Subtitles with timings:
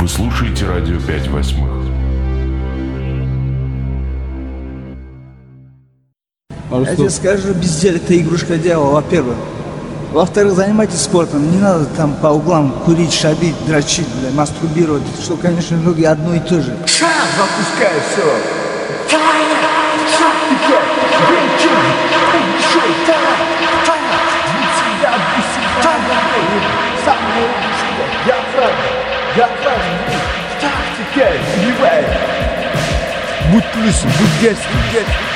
[0.00, 1.70] Вы слушаете радио 5 восьмых.
[6.70, 9.36] Я тебе скажу, безделие это игрушка дьявола, во-первых.
[10.12, 11.52] Во-вторых, занимайтесь спортом.
[11.52, 15.02] Не надо там по углам курить, шабить, дрочить, бля, мастурбировать.
[15.22, 16.74] Что, конечно, ноги одно и то же.
[16.86, 18.59] Ша, запускай все.
[33.60, 35.29] Boutlus, Boutlus, Boutlus.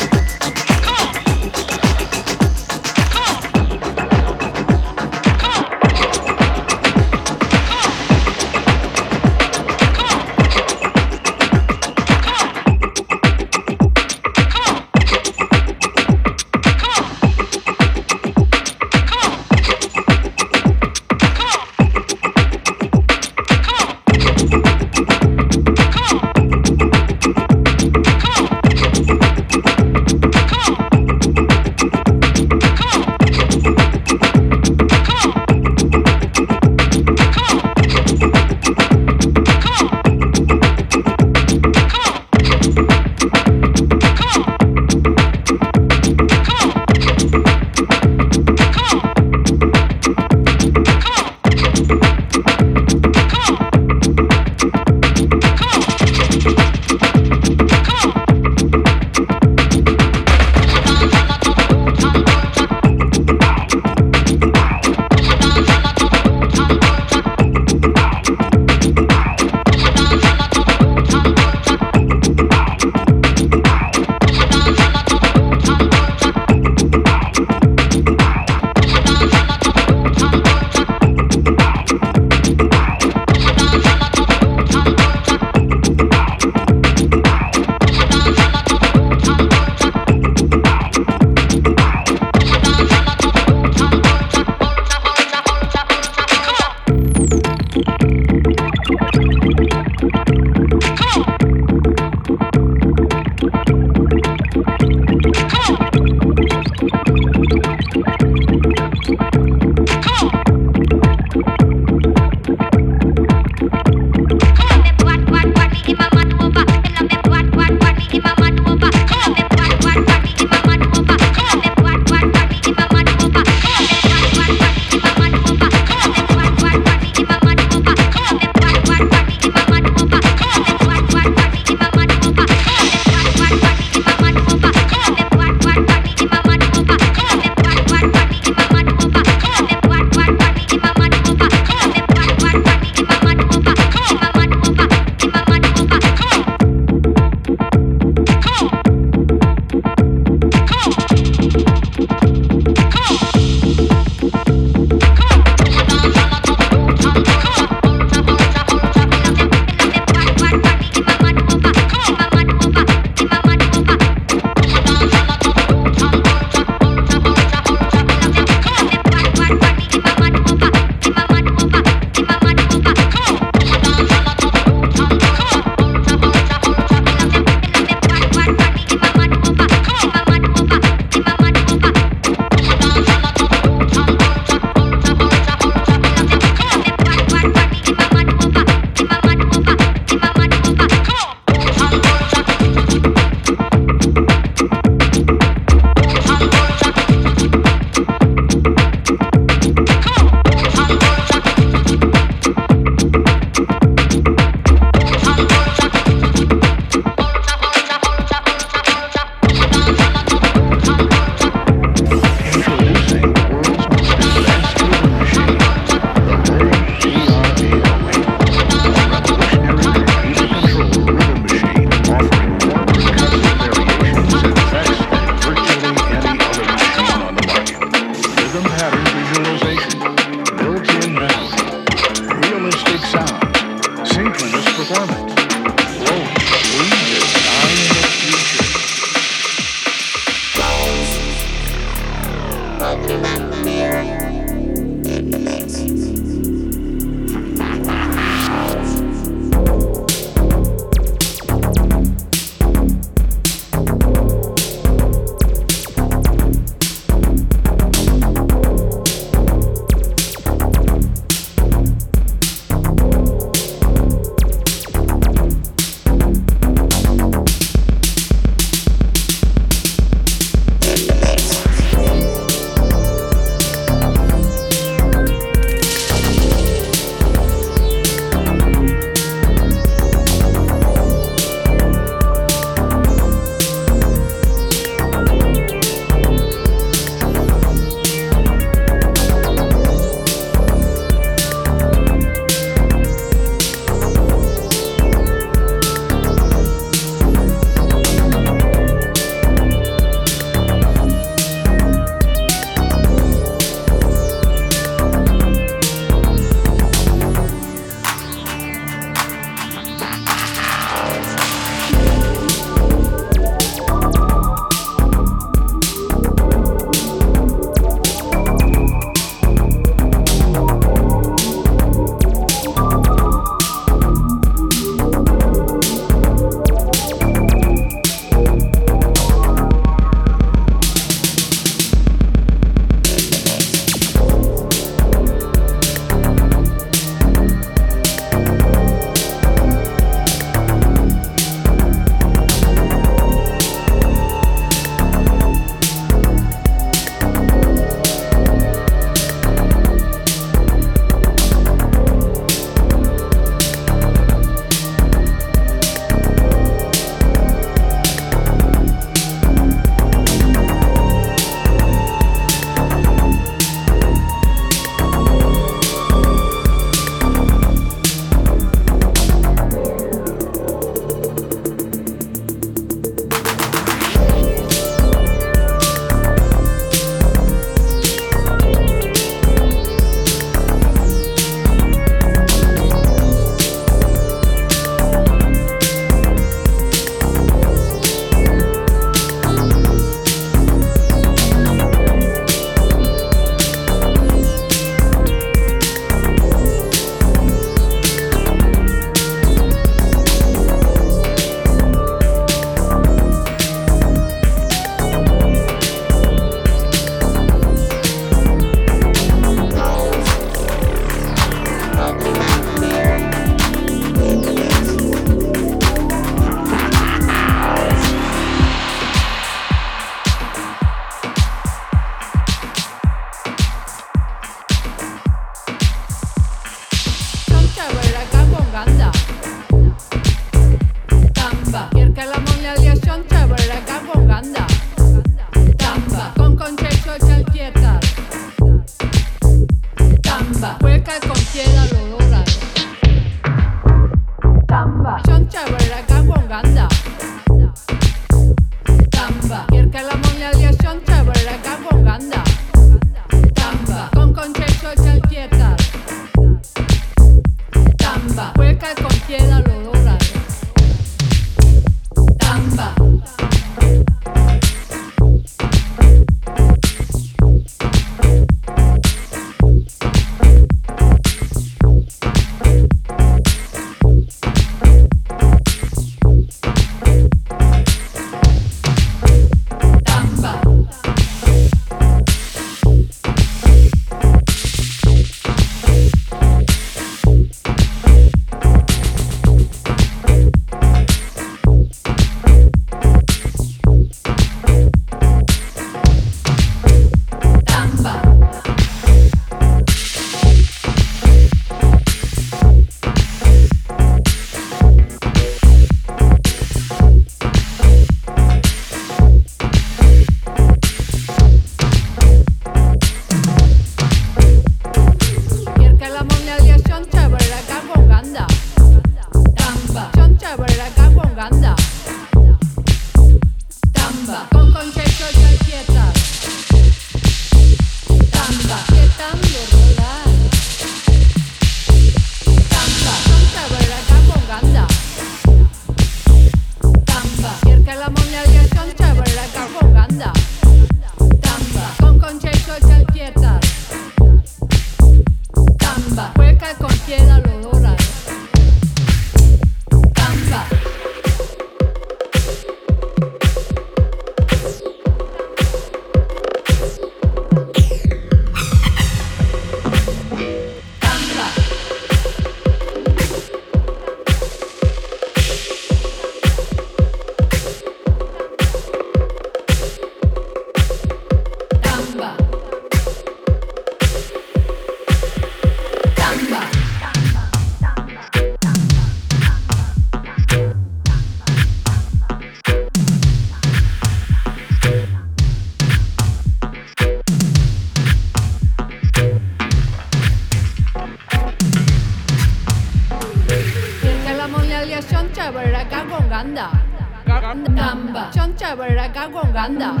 [599.61, 600.00] 간다.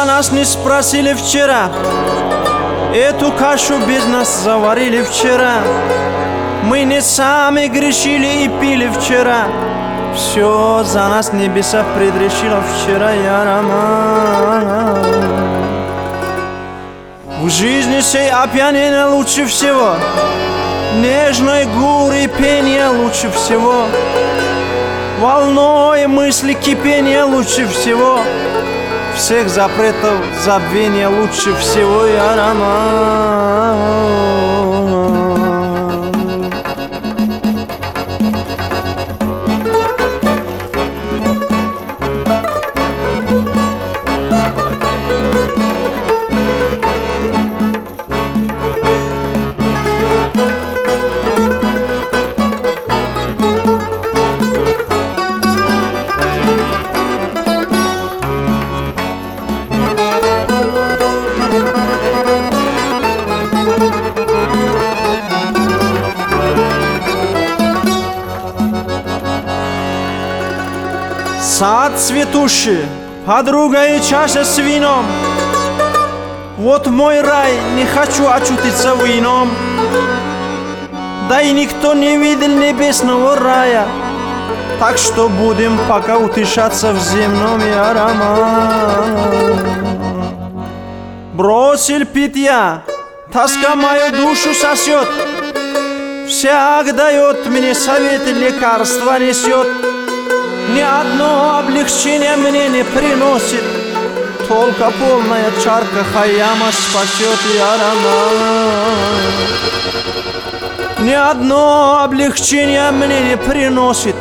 [0.00, 1.68] Ибо нас не спросили вчера.
[2.94, 5.56] Эту кашу без нас заварили вчера.
[6.62, 9.48] Мы не сами грешили и пили вчера.
[10.16, 15.04] Все за нас небеса предрешило вчера я роман.
[17.42, 19.96] В жизни сей опьянение лучше всего.
[20.96, 23.84] Нежной гуры пение лучше всего.
[25.18, 28.20] Волной мысли кипение лучше всего
[29.14, 34.19] Всех запретов забвения лучше всего я роман
[72.20, 72.84] Сад цветущий,
[73.26, 75.06] подруга и чаша с вином.
[76.58, 79.50] Вот мой рай, не хочу очутиться в ином.
[81.28, 83.86] Да и никто не видел небесного рая.
[84.78, 89.04] Так что будем пока утешаться в земном аромат
[91.34, 92.82] Бросил пить я,
[93.32, 95.08] тоска мою душу сосет.
[96.28, 99.79] Всяк дает мне советы, лекарства несет
[100.74, 103.62] ни одно облегчение мне не приносит.
[104.48, 109.20] Только полная чарка Хаяма спасет я роман
[111.06, 114.16] Ни одно облегчение мне не приносит.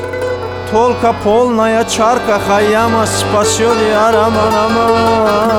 [0.72, 5.50] Только полная чарка Хаяма спасет я роман